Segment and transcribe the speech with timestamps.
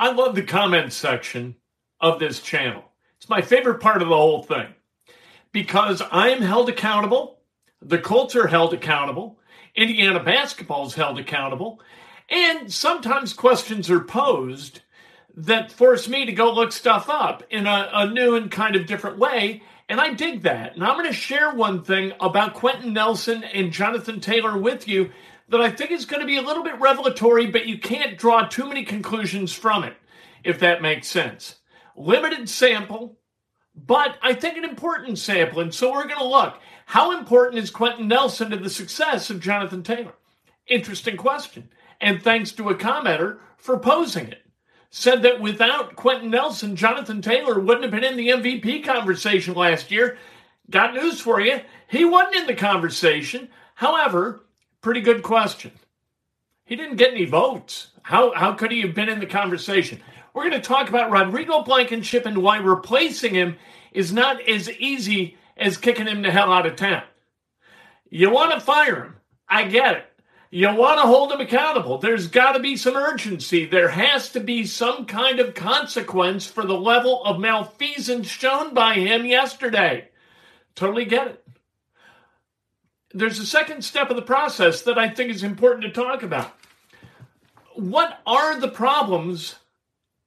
[0.00, 1.56] I love the comment section
[2.00, 2.84] of this channel.
[3.18, 4.68] It's my favorite part of the whole thing
[5.52, 7.40] because I am held accountable.
[7.82, 9.38] The Colts are held accountable.
[9.76, 11.82] Indiana basketball is held accountable.
[12.30, 14.80] And sometimes questions are posed
[15.36, 18.86] that force me to go look stuff up in a, a new and kind of
[18.86, 19.62] different way.
[19.86, 20.76] And I dig that.
[20.76, 25.10] And I'm going to share one thing about Quenton Nelson and Jonathan Taylor with you
[25.50, 28.46] that I think is going to be a little bit revelatory, but you can't draw
[28.46, 29.96] too many conclusions from it,
[30.44, 31.56] if that makes sense.
[31.96, 33.18] Limited sample,
[33.74, 35.60] but I think an important sample.
[35.60, 36.58] And so we're going to look.
[36.86, 40.14] How important is Quenton Nelson to the success of Jonathan Taylor?
[40.66, 41.68] Interesting question.
[42.00, 44.42] And thanks to a commenter for posing it.
[44.90, 49.90] Said that without Quenton Nelson, Jonathan Taylor wouldn't have been in the MVP conversation last
[49.90, 50.18] year.
[50.68, 51.60] Got news for you.
[51.88, 53.48] He wasn't in the conversation.
[53.74, 54.42] However,
[54.82, 55.72] Pretty good question.
[56.64, 57.88] He didn't get any votes.
[58.02, 60.00] How, how could he have been in the conversation?
[60.32, 63.58] We're going to talk about Rodrigo Blankenship and why replacing him
[63.92, 67.02] is not as easy as kicking him the hell out of town.
[68.08, 69.16] You want to fire him.
[69.48, 70.06] I get it.
[70.50, 71.98] You want to hold him accountable.
[71.98, 73.66] There's got to be some urgency.
[73.66, 78.94] There has to be some kind of consequence for the level of malfeasance shown by
[78.94, 80.08] him yesterday.
[80.74, 81.44] Totally get it
[83.12, 86.52] there's a second step of the process that I think is important to talk about.
[87.74, 89.56] What are the problems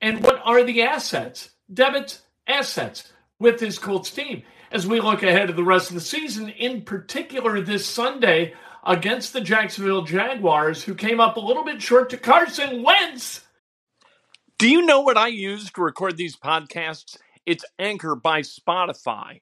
[0.02, 5.48] and what are the assets, debits, assets with this Colts team as we look ahead
[5.48, 8.54] to the rest of the season, in particular this Sunday
[8.86, 13.42] against the Jacksonville Jaguars, who came up a little bit short to Carson Wentz.
[14.58, 17.18] Do you know what I use to record these podcasts?
[17.46, 19.42] It's Anchor by Spotify.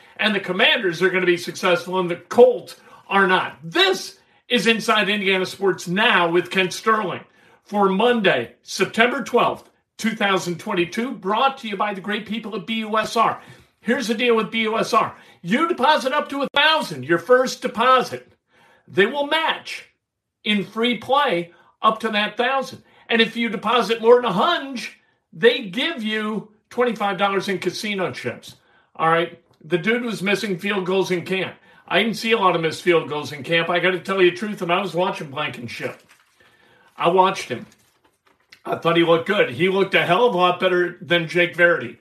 [0.21, 2.75] and the Commanders are going to be successful and the Colts
[3.09, 3.57] are not.
[3.63, 7.23] This is Inside Indiana Sports Now with Kent Sterling
[7.63, 9.65] for Monday, September 12th,
[9.97, 13.39] 2022, brought to you by the great people at BUSR.
[13.79, 15.13] Here's the deal with BUSR.
[15.41, 18.33] You deposit up to a thousand, your first deposit.
[18.87, 19.89] They will match
[20.43, 22.83] in free play up to that thousand.
[23.09, 24.99] And if you deposit more than a hunch,
[25.33, 28.57] they give you $25 in casino chips.
[28.95, 31.55] All right the dude was missing field goals in camp.
[31.87, 33.69] I didn't see a lot of missed field goals in camp.
[33.69, 36.01] I got to tell you the truth, and I was watching Blankenship.
[36.95, 37.65] I watched him.
[38.65, 39.49] I thought he looked good.
[39.49, 41.97] He looked a hell of a lot better than Jake Verity.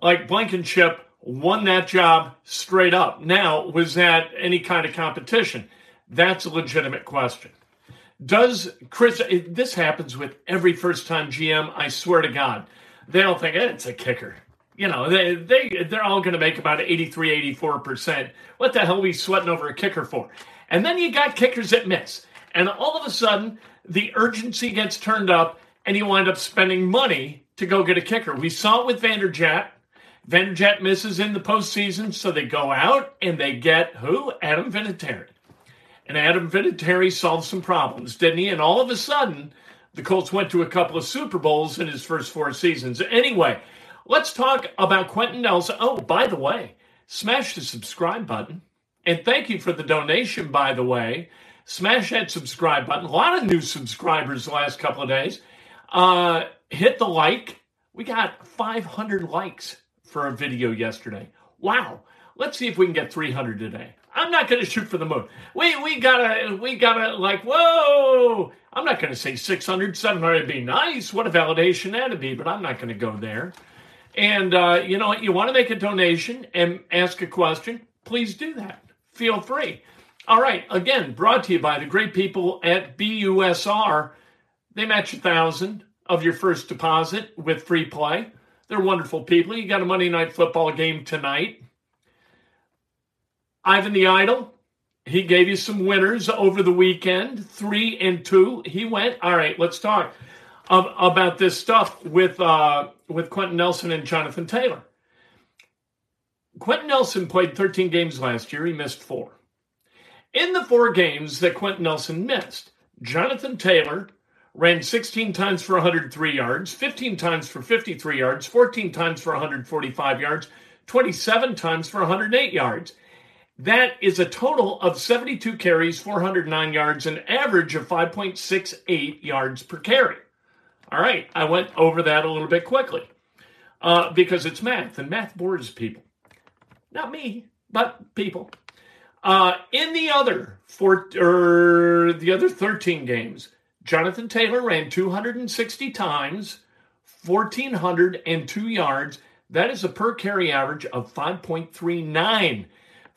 [0.00, 3.20] Like Blankenship won that job straight up.
[3.20, 5.68] Now, was that any kind of competition?
[6.08, 7.50] That's a legitimate question.
[8.24, 12.66] Does Chris, this happens with every first time GM, I swear to God.
[13.08, 14.36] They don't think eh, it's a kicker
[14.78, 18.30] you know, they, they, they're all going to make about 83, 84%.
[18.58, 20.28] What the hell are we sweating over a kicker for?
[20.70, 22.24] And then you got kickers that miss.
[22.54, 23.58] And all of a sudden,
[23.88, 28.00] the urgency gets turned up and you wind up spending money to go get a
[28.00, 28.36] kicker.
[28.36, 29.70] We saw it with Vanderjagt.
[30.28, 34.32] Vanderjagt misses in the postseason, so they go out and they get who?
[34.42, 35.26] Adam Vinatieri.
[36.06, 38.48] And Adam Vinatieri solved some problems, didn't he?
[38.48, 39.52] And all of a sudden,
[39.94, 43.02] the Colts went to a couple of Super Bowls in his first four seasons.
[43.10, 43.60] Anyway,
[44.10, 45.76] Let's talk about Quenton Nelson.
[45.78, 46.76] Oh, by the way,
[47.06, 48.62] smash the subscribe button.
[49.04, 51.28] And thank you for the donation, by the way.
[51.66, 53.04] Smash that subscribe button.
[53.04, 55.42] A lot of new subscribers the last couple of days.
[55.92, 57.60] Uh, hit the like.
[57.92, 61.28] We got 500 likes for a video yesterday.
[61.58, 62.00] Wow.
[62.34, 63.94] Let's see if we can get 300 today.
[64.14, 65.28] I'm not going to shoot for the moon.
[65.54, 68.52] We we gotta we gotta like whoa.
[68.72, 71.12] I'm not going to say 600, 700 would be nice.
[71.12, 73.52] What a validation that'd be, but I'm not going to go there.
[74.16, 75.14] And uh, you know?
[75.14, 77.80] You want to make a donation and ask a question?
[78.04, 78.82] Please do that.
[79.12, 79.82] Feel free.
[80.26, 80.64] All right.
[80.70, 84.10] Again, brought to you by the great people at BUSR.
[84.74, 88.30] They match a thousand of your first deposit with free play.
[88.68, 89.56] They're wonderful people.
[89.56, 91.62] You got a Monday night football game tonight.
[93.64, 94.54] Ivan the Idol,
[95.04, 98.62] he gave you some winners over the weekend, three and two.
[98.64, 99.16] He went.
[99.22, 100.14] All right, let's talk
[100.70, 104.82] about this stuff with uh, with Quenton Nelson and Jonathan Taylor.
[106.58, 108.66] Quenton Nelson played 13 games last year.
[108.66, 109.32] He missed four.
[110.34, 112.72] In the four games that Quenton Nelson missed,
[113.02, 114.08] Jonathan Taylor
[114.54, 120.20] ran 16 times for 103 yards, 15 times for 53 yards, 14 times for 145
[120.20, 120.48] yards,
[120.86, 122.92] 27 times for 108 yards.
[123.58, 129.78] That is a total of 72 carries, 409 yards, an average of 5.68 yards per
[129.78, 130.16] carry.
[130.90, 133.02] All right, I went over that a little bit quickly
[133.82, 136.02] uh, because it's math, and math bores people.
[136.90, 138.50] Not me, but people.
[139.22, 143.50] Uh, in the other four, or er, the other 13 games,
[143.84, 146.60] Jonathan Taylor ran 260 times,
[147.26, 149.18] 1,402 yards.
[149.50, 152.66] That is a per carry average of 5.39.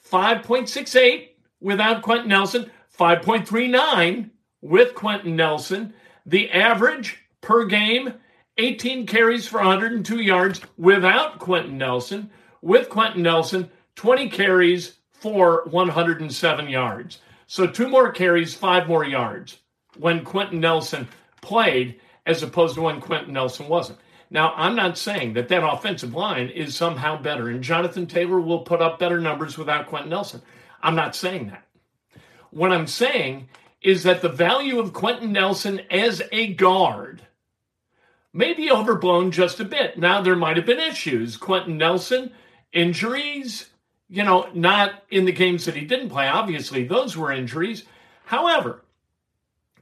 [0.09, 1.29] 5.68
[1.59, 4.29] without Quenton Nelson, 5.39
[4.62, 5.94] with Quenton Nelson.
[6.25, 8.14] The average per game,
[8.58, 12.30] 18 carries for 102 yards without Quenton Nelson.
[12.62, 17.20] With Quenton Nelson, 20 carries for 107 yards.
[17.48, 19.58] So two more carries, five more yards
[19.98, 21.08] when Quenton Nelson
[21.42, 24.00] played as opposed to when Quenton Nelson wasn't.
[24.30, 28.62] Now, I'm not saying that that offensive line is somehow better, and Jonathan Taylor will
[28.62, 30.42] put up better numbers without Quenton Nelson.
[30.82, 31.66] I'm not saying that.
[32.52, 33.50] What I'm saying
[33.82, 37.22] is that the value of Quenton Nelson as a guard
[38.33, 39.98] may be overblown just a bit.
[39.98, 41.38] Now, there might have been issues.
[41.38, 42.31] Quenton Nelson,
[42.72, 43.69] injuries,
[44.10, 46.28] you know, not in the games that he didn't play.
[46.28, 47.83] Obviously, those were injuries.
[48.25, 48.83] However,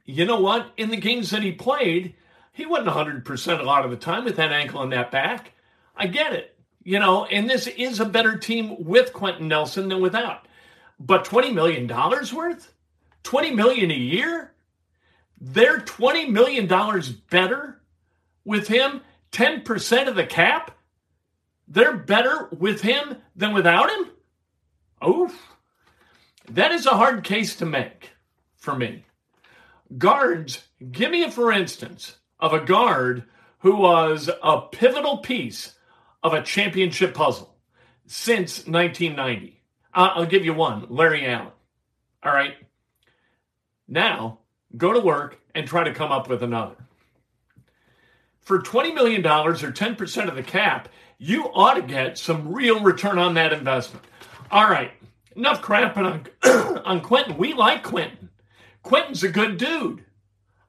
[0.06, 0.72] you know what?
[0.78, 2.16] In the games that he played,
[2.52, 5.52] he wasn't 100% a lot of the time with that ankle and that back.
[5.96, 6.56] I get it.
[6.84, 10.48] You know, and this is a better team with Quenton Nelson than without.
[11.00, 12.74] But $20 million worth?
[13.24, 14.54] 20 million a year?
[15.40, 16.68] They're $20 million
[17.30, 17.79] better
[18.44, 19.02] with him?
[19.32, 20.72] 10% of the cap?
[21.68, 24.10] They're better with him than without him?
[25.08, 25.56] Oof.
[26.50, 28.10] That is a hard case to make
[28.58, 29.06] for me.
[29.98, 33.24] Guards, give me a for instance of a guard
[33.60, 35.76] who was a pivotal piece
[36.24, 37.56] of a championship puzzle
[38.08, 39.62] since 1990.
[39.94, 41.52] I'll give you one Larry Allen.
[42.24, 42.56] All right.
[43.88, 44.40] Now,
[44.76, 46.76] go to work and try to come up with another.
[48.50, 53.20] For $20 million or 10% of the cap, you ought to get some real return
[53.20, 54.04] on that investment.
[54.50, 54.92] All right.
[55.36, 57.38] Enough crapping on, on Quenton.
[57.38, 58.32] We like Quenton.
[58.82, 60.04] Quenton's a good dude.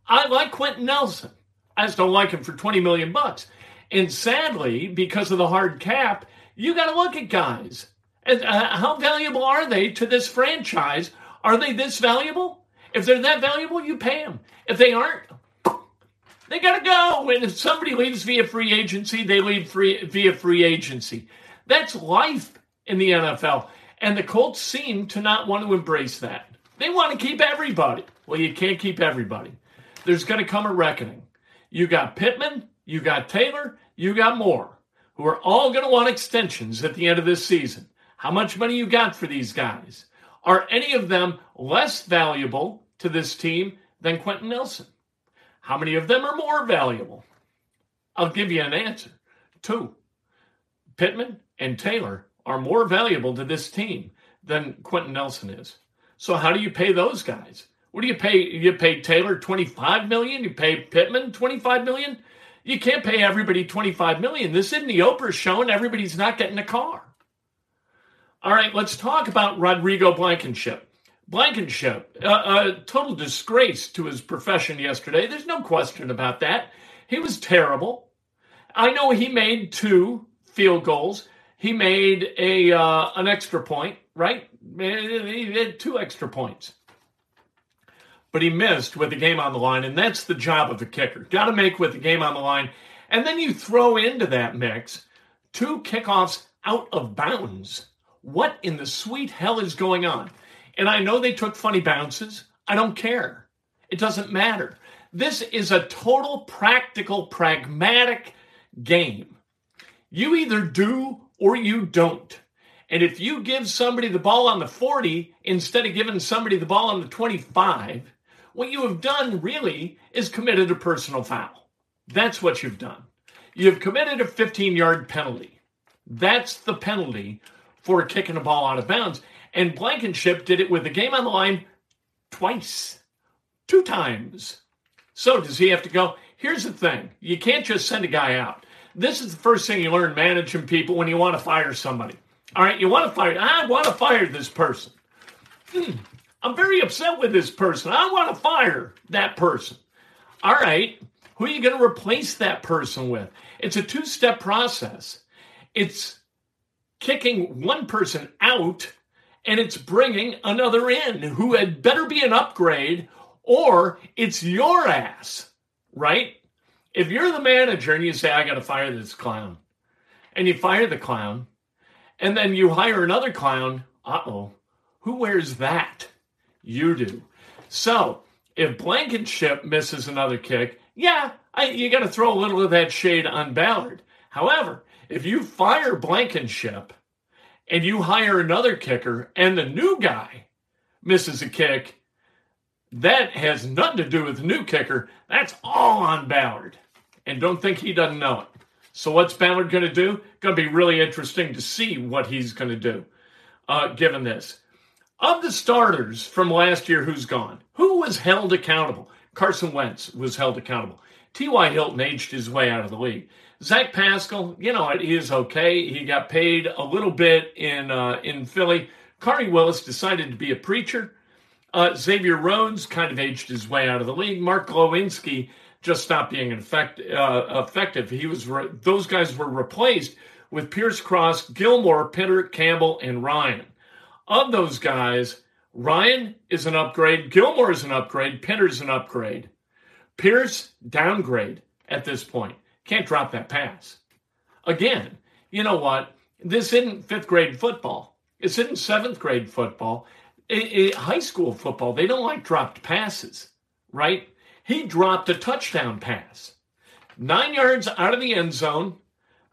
[0.06, 1.30] I like Quenton Nelson.
[1.74, 3.46] I just don't like him for 20 million bucks.
[3.90, 7.86] And sadly, because of the hard cap, you got to look at guys.
[8.24, 11.12] And, uh, how valuable are they to this franchise?
[11.42, 12.62] Are they this valuable?
[12.92, 14.40] If they're that valuable, you pay them.
[14.66, 15.30] If they aren't,
[16.50, 17.30] they got to go.
[17.30, 21.28] And if somebody leaves via free agency, they leave free, via free agency.
[21.66, 22.52] That's life
[22.86, 23.68] in the NFL.
[23.98, 26.46] And the Colts seem to not want to embrace that.
[26.78, 28.04] They want to keep everybody.
[28.26, 29.52] Well, you can't keep everybody.
[30.04, 31.22] There's going to come a reckoning.
[31.70, 34.76] You got Pittman, you got Taylor, you got Moore,
[35.14, 37.86] who are all going to want extensions at the end of this season.
[38.16, 40.06] How much money you got for these guys?
[40.42, 44.86] Are any of them less valuable to this team than Quenton Nelson?
[45.60, 47.24] How many of them are more valuable?
[48.16, 49.10] I'll give you an answer.
[49.62, 49.94] Two.
[50.96, 54.10] Pittman and Taylor are more valuable to this team
[54.42, 55.78] than Quenton Nelson is.
[56.16, 57.66] So how do you pay those guys?
[57.92, 58.38] What do you pay?
[58.38, 60.44] You pay Taylor 25 million?
[60.44, 62.18] You pay Pittman 25 million?
[62.62, 64.52] You can't pay everybody 25 million.
[64.52, 67.02] This isn't the Oprah show and everybody's not getting a car.
[68.42, 70.89] All right, let's talk about Rodrigo Blankenship.
[71.30, 75.26] Blankenship, a, a total disgrace to his profession yesterday.
[75.26, 76.72] There's no question about that.
[77.06, 78.08] He was terrible.
[78.74, 81.28] I know he made two field goals.
[81.56, 84.48] He made a uh, an extra point, right?
[84.78, 86.72] He had two extra points
[88.32, 90.86] but he missed with the game on the line, and that's the job of the
[90.86, 91.20] kicker.
[91.30, 92.70] Got to make with the game on the line.
[93.08, 95.04] And then you throw into that mix
[95.52, 97.86] two kickoffs out of bounds.
[98.22, 100.30] What in the sweet hell is going on?
[100.76, 102.44] And I know they took funny bounces.
[102.66, 103.48] I don't care.
[103.88, 104.78] It doesn't matter.
[105.12, 108.34] This is a total practical, pragmatic
[108.82, 109.36] game.
[110.10, 112.40] You either do or you don't.
[112.88, 116.66] And if you give somebody the ball on the 40 instead of giving somebody the
[116.66, 118.12] ball on the 25,
[118.52, 121.68] what you have done really is committed a personal foul.
[122.08, 123.04] That's what you've done.
[123.54, 125.60] You've committed a 15 yard penalty.
[126.06, 127.40] That's the penalty
[127.82, 129.22] for kicking a ball out of bounds.
[129.52, 131.64] And Blankenship did it with the game on the line
[132.30, 133.00] twice,
[133.66, 134.58] two times.
[135.14, 136.16] So does he have to go?
[136.36, 138.64] Here's the thing you can't just send a guy out.
[138.94, 142.16] This is the first thing you learn managing people when you want to fire somebody.
[142.56, 144.92] All right, you want to fire, I want to fire this person.
[145.68, 145.92] Hmm,
[146.42, 147.92] I'm very upset with this person.
[147.92, 149.76] I want to fire that person.
[150.42, 151.00] All right,
[151.36, 153.30] who are you going to replace that person with?
[153.60, 155.20] It's a two step process.
[155.74, 156.18] It's
[156.98, 158.90] kicking one person out
[159.44, 163.08] and it's bringing another in who had better be an upgrade
[163.42, 165.50] or it's your ass,
[165.94, 166.34] right?
[166.94, 169.58] If you're the manager and you say, I got to fire this clown,
[170.34, 171.46] and you fire the clown,
[172.18, 174.52] and then you hire another clown, uh oh,
[175.00, 176.08] who wears that?
[176.62, 177.22] You do.
[177.68, 178.22] So
[178.56, 182.92] if Blankenship misses another kick, yeah, I, you got to throw a little of that
[182.92, 184.02] shade on Ballard.
[184.28, 186.92] However, if you fire Blankenship
[187.70, 190.46] and you hire another kicker and the new guy
[191.02, 192.00] misses a kick,
[192.92, 195.08] that has nothing to do with the new kicker.
[195.28, 196.76] That's all on Ballard.
[197.24, 198.48] And don't think he doesn't know it.
[198.92, 200.20] So, what's Ballard going to do?
[200.40, 203.04] Going to be really interesting to see what he's going to do,
[203.68, 204.58] uh, given this.
[205.20, 207.60] Of the starters from last year, who's gone?
[207.74, 209.08] Who was held accountable?
[209.34, 211.00] Carson Wentz was held accountable.
[211.34, 211.70] T.Y.
[211.70, 213.28] Hilton aged his way out of the league.
[213.62, 215.86] Zach Pascal, you know, he is okay.
[215.88, 218.88] He got paid a little bit in uh, in Philly.
[219.20, 221.14] Khari Willis decided to be a preacher.
[221.74, 224.40] Uh, Xavier Rhodes kind of aged his way out of the league.
[224.40, 225.50] Mark Glowinski
[225.82, 228.10] just stopped being effect, uh, effective.
[228.10, 230.16] He was re- those guys were replaced
[230.50, 233.64] with Pierce Cross, Gilmore, Pinter, Campbell, and Ryan.
[234.26, 237.30] Of those guys, Ryan is an upgrade.
[237.30, 238.42] Gilmore is an upgrade.
[238.42, 239.48] Pinter's an upgrade.
[240.16, 242.56] Pierce downgrade at this point.
[242.90, 243.98] Can't drop that pass.
[244.64, 245.16] Again,
[245.52, 246.16] you know what?
[246.42, 248.16] This isn't fifth grade football.
[248.40, 250.08] It's in seventh grade football.
[250.48, 253.50] It, it, high school football, they don't like dropped passes,
[253.92, 254.28] right?
[254.64, 256.54] He dropped a touchdown pass.
[257.16, 258.96] Nine yards out of the end zone.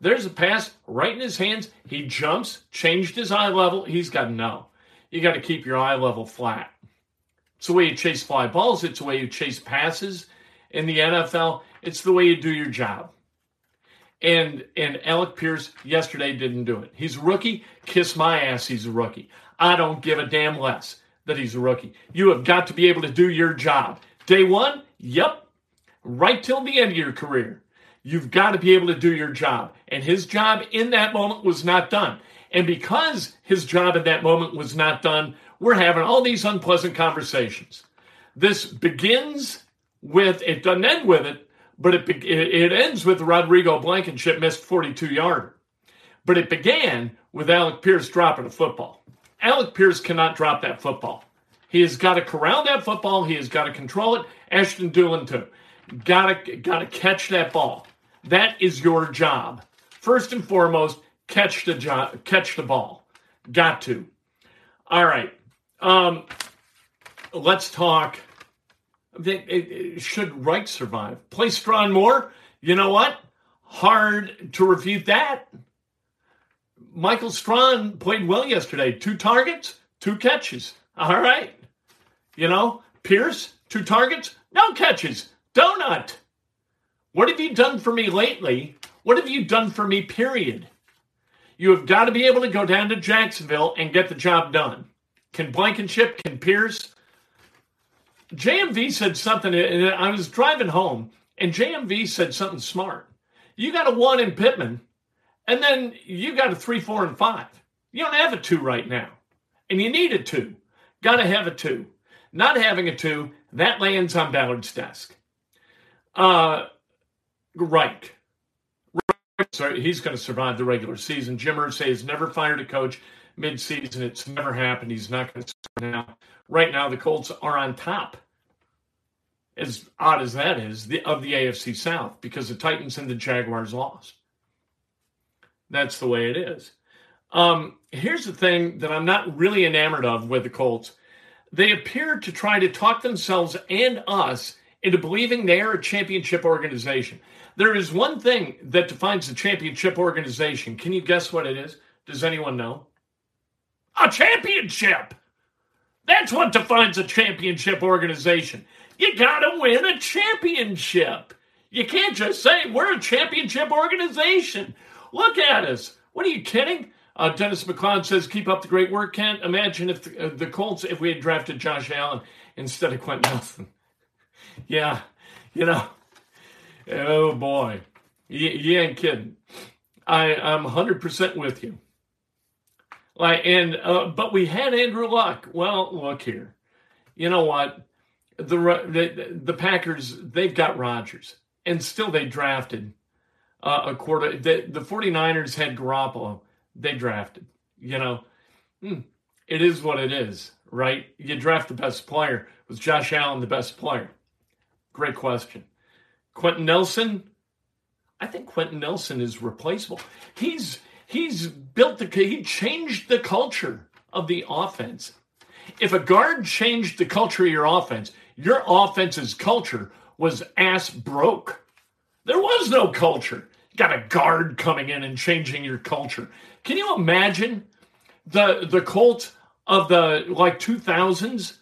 [0.01, 1.69] There's a pass right in his hands.
[1.87, 3.85] He jumps, changed his eye level.
[3.85, 4.65] He's got know.
[5.11, 6.71] You got to keep your eye level flat.
[7.59, 8.83] It's the way you chase fly balls.
[8.83, 10.25] It's the way you chase passes
[10.71, 11.61] in the NFL.
[11.83, 13.11] It's the way you do your job.
[14.21, 16.91] And and Alec Pierce yesterday didn't do it.
[16.95, 17.63] He's a rookie.
[17.85, 19.29] Kiss my ass, he's a rookie.
[19.59, 21.93] I don't give a damn less that he's a rookie.
[22.13, 23.99] You have got to be able to do your job.
[24.25, 25.47] Day one, yep.
[26.03, 27.63] Right till the end of your career.
[28.03, 29.73] You've got to be able to do your job.
[29.89, 32.19] And his job in that moment was not done.
[32.51, 36.95] And because his job in that moment was not done, we're having all these unpleasant
[36.95, 37.83] conversations.
[38.35, 39.63] This begins
[40.01, 41.46] with, it doesn't end with it,
[41.77, 45.55] but it, it ends with Rodrigo Blankenship missed 42 yarder.
[46.25, 49.03] But it began with Alec Pierce dropping a football.
[49.41, 51.23] Alec Pierce cannot drop that football.
[51.69, 53.23] He has got to corral that football.
[53.23, 54.25] He has got to control it.
[54.51, 55.45] Ashton Dulin too.
[56.03, 57.87] Got to got to catch that ball.
[58.23, 59.63] That is your job.
[59.89, 63.07] First and foremost, catch the job, catch the ball.
[63.51, 64.05] Got to.
[64.87, 65.33] All right.
[65.79, 66.25] Um,
[67.33, 68.17] let's talk
[69.99, 71.29] should Reich survive?
[71.29, 72.31] Play Strachan more?
[72.61, 73.19] You know what?
[73.63, 75.47] Hard to refute that.
[76.93, 78.91] Michael Strachan played well yesterday.
[78.91, 80.73] Two targets, two catches.
[80.97, 81.53] All right.
[82.35, 85.29] You know, Pierce, two targets, no catches.
[85.53, 86.15] Donut.
[87.13, 88.75] What have you done for me lately?
[89.03, 90.67] What have you done for me, period?
[91.57, 94.53] You have got to be able to go down to Jacksonville and get the job
[94.53, 94.85] done.
[95.33, 96.93] Can Blankenship, can Pierce,
[98.33, 103.09] JMV said something, and I was driving home, and JMV said something smart.
[103.55, 104.81] You got a one in Pittman,
[105.47, 107.47] and then you got a three, four, and five.
[107.91, 109.09] You don't have a two right now,
[109.69, 110.55] and you need a two.
[111.01, 111.87] Got to have a two.
[112.33, 115.15] Not having a two, that lands on Ballard's desk.
[116.13, 116.65] Uh,
[117.55, 118.13] Reich.
[119.53, 121.37] Sorry, he's going to survive the regular season.
[121.37, 122.99] Jim Irsay has never fired a coach
[123.39, 124.01] midseason.
[124.01, 124.91] It's never happened.
[124.91, 126.17] He's not going to now.
[126.49, 128.17] Right now, the Colts are on top.
[129.57, 133.15] as odd as that is, the, of the AFC South because the Titans and the
[133.15, 134.13] Jaguars lost.
[135.69, 136.71] That's the way it is.
[137.31, 140.93] Um, here's the thing that I'm not really enamored of with the Colts.
[141.51, 146.45] They appear to try to talk themselves and us into believing they are a championship
[146.45, 147.19] organization.
[147.57, 150.77] There is one thing that defines a championship organization.
[150.77, 151.77] Can you guess what it is?
[152.05, 152.85] Does anyone know?
[154.03, 155.13] A championship.
[156.05, 158.65] That's what defines a championship organization.
[158.97, 161.33] You got to win a championship.
[161.69, 164.73] You can't just say we're a championship organization.
[165.11, 165.97] Look at us.
[166.13, 166.91] What are you kidding?
[167.15, 169.43] Uh, Dennis McLeod says, "Keep up the great work, Kent.
[169.43, 172.21] Imagine if the, uh, the Colts, if we had drafted Josh Allen
[172.55, 173.67] instead of Quenton Nelson.
[174.67, 175.01] yeah,
[175.53, 175.87] you know,
[176.91, 177.81] oh boy,
[178.27, 179.35] you, you ain't kidding.
[180.05, 181.77] I, I'm 100 percent with you.
[183.19, 185.49] Like, and uh, but we had Andrew Luck.
[185.51, 186.55] Well, look here.
[187.15, 187.81] You know what?
[188.37, 192.93] The the, the Packers they've got Rodgers, and still they drafted
[193.63, 194.37] uh, a quarter.
[194.37, 196.41] The, the 49ers had Garoppolo.
[196.75, 197.47] They drafted.
[197.79, 198.23] You know,
[198.81, 198.99] hmm,
[199.47, 201.07] it is what it is, right?
[201.17, 202.47] You draft the best player.
[202.67, 204.11] Was Josh Allen the best player?
[204.93, 205.63] Great question.
[206.33, 207.23] Quenton Nelson.
[208.19, 210.01] I think Quenton Nelson is replaceable.
[210.35, 215.13] He's he's built the he changed the culture of the offense.
[215.79, 221.63] If a guard changed the culture of your offense, your offense's culture was ass broke.
[222.25, 223.47] There was no culture.
[223.71, 226.29] You got a guard coming in and changing your culture.
[226.63, 227.65] Can you imagine
[228.27, 229.31] the the Colt
[229.65, 231.57] of the like 2000s?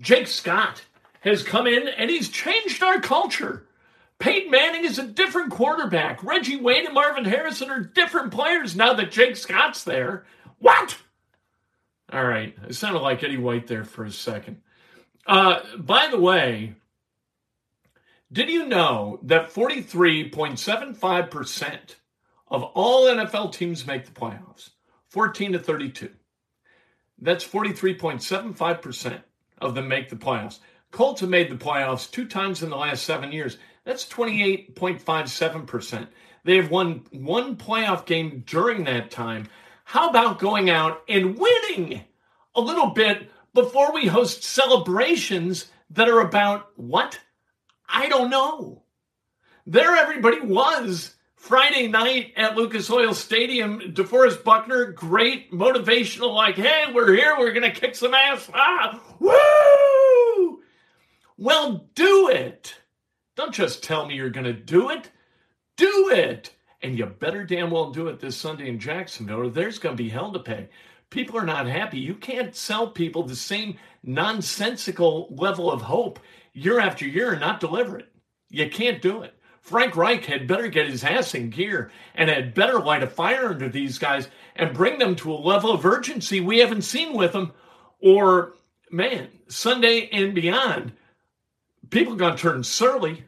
[0.00, 0.82] Jake Scott
[1.20, 3.66] has come in and he's changed our culture.
[4.20, 6.22] Peyton Manning is a different quarterback.
[6.22, 10.26] Reggie Wayne and Marvin Harrison are different players now that Jake Scott's there.
[10.58, 10.98] What?
[12.12, 12.54] All right.
[12.68, 14.60] It sounded like Eddie White there for a second.
[15.26, 16.74] Uh, by the way,
[18.30, 21.78] did you know that 43.75%
[22.48, 24.68] of all NFL teams make the playoffs?
[25.08, 26.10] 14 to 32.
[27.22, 29.22] That's 43.75%
[29.58, 30.58] of them make the playoffs.
[30.90, 33.58] Colts have made the playoffs two times in the last seven years.
[33.84, 36.08] That's 28.57%.
[36.44, 39.48] They have won one playoff game during that time.
[39.84, 42.04] How about going out and winning
[42.54, 47.18] a little bit before we host celebrations that are about what?
[47.88, 48.84] I don't know.
[49.66, 53.80] There, everybody was Friday night at Lucas Oil Stadium.
[53.80, 58.48] DeForest Buckner, great motivational, like, hey, we're here, we're going to kick some ass.
[58.54, 60.60] Ah, woo!
[61.36, 62.74] Well, do it.
[63.36, 65.10] Don't just tell me you're going to do it.
[65.76, 66.54] Do it.
[66.82, 70.02] And you better damn well do it this Sunday in Jacksonville, or there's going to
[70.02, 70.68] be hell to pay.
[71.10, 71.98] People are not happy.
[71.98, 76.20] You can't sell people the same nonsensical level of hope
[76.52, 78.08] year after year and not deliver it.
[78.48, 79.34] You can't do it.
[79.60, 83.48] Frank Reich had better get his ass in gear and had better light a fire
[83.48, 87.32] under these guys and bring them to a level of urgency we haven't seen with
[87.32, 87.52] them.
[88.00, 88.54] Or,
[88.90, 90.92] man, Sunday and beyond,
[91.90, 93.24] people are going to turn surly.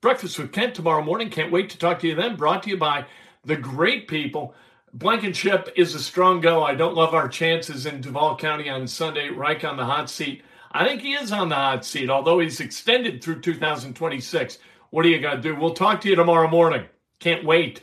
[0.00, 1.28] Breakfast with Kent tomorrow morning.
[1.30, 2.36] Can't wait to talk to you then.
[2.36, 3.04] Brought to you by
[3.44, 4.54] the great people.
[4.92, 6.62] Blankenship is a strong go.
[6.62, 9.28] I don't love our chances in Duval County on Sunday.
[9.28, 10.42] Reich on the hot seat.
[10.72, 14.58] I think he is on the hot seat, although he's extended through 2026.
[14.90, 15.56] What are you going to do?
[15.56, 16.86] We'll talk to you tomorrow morning.
[17.18, 17.82] Can't wait.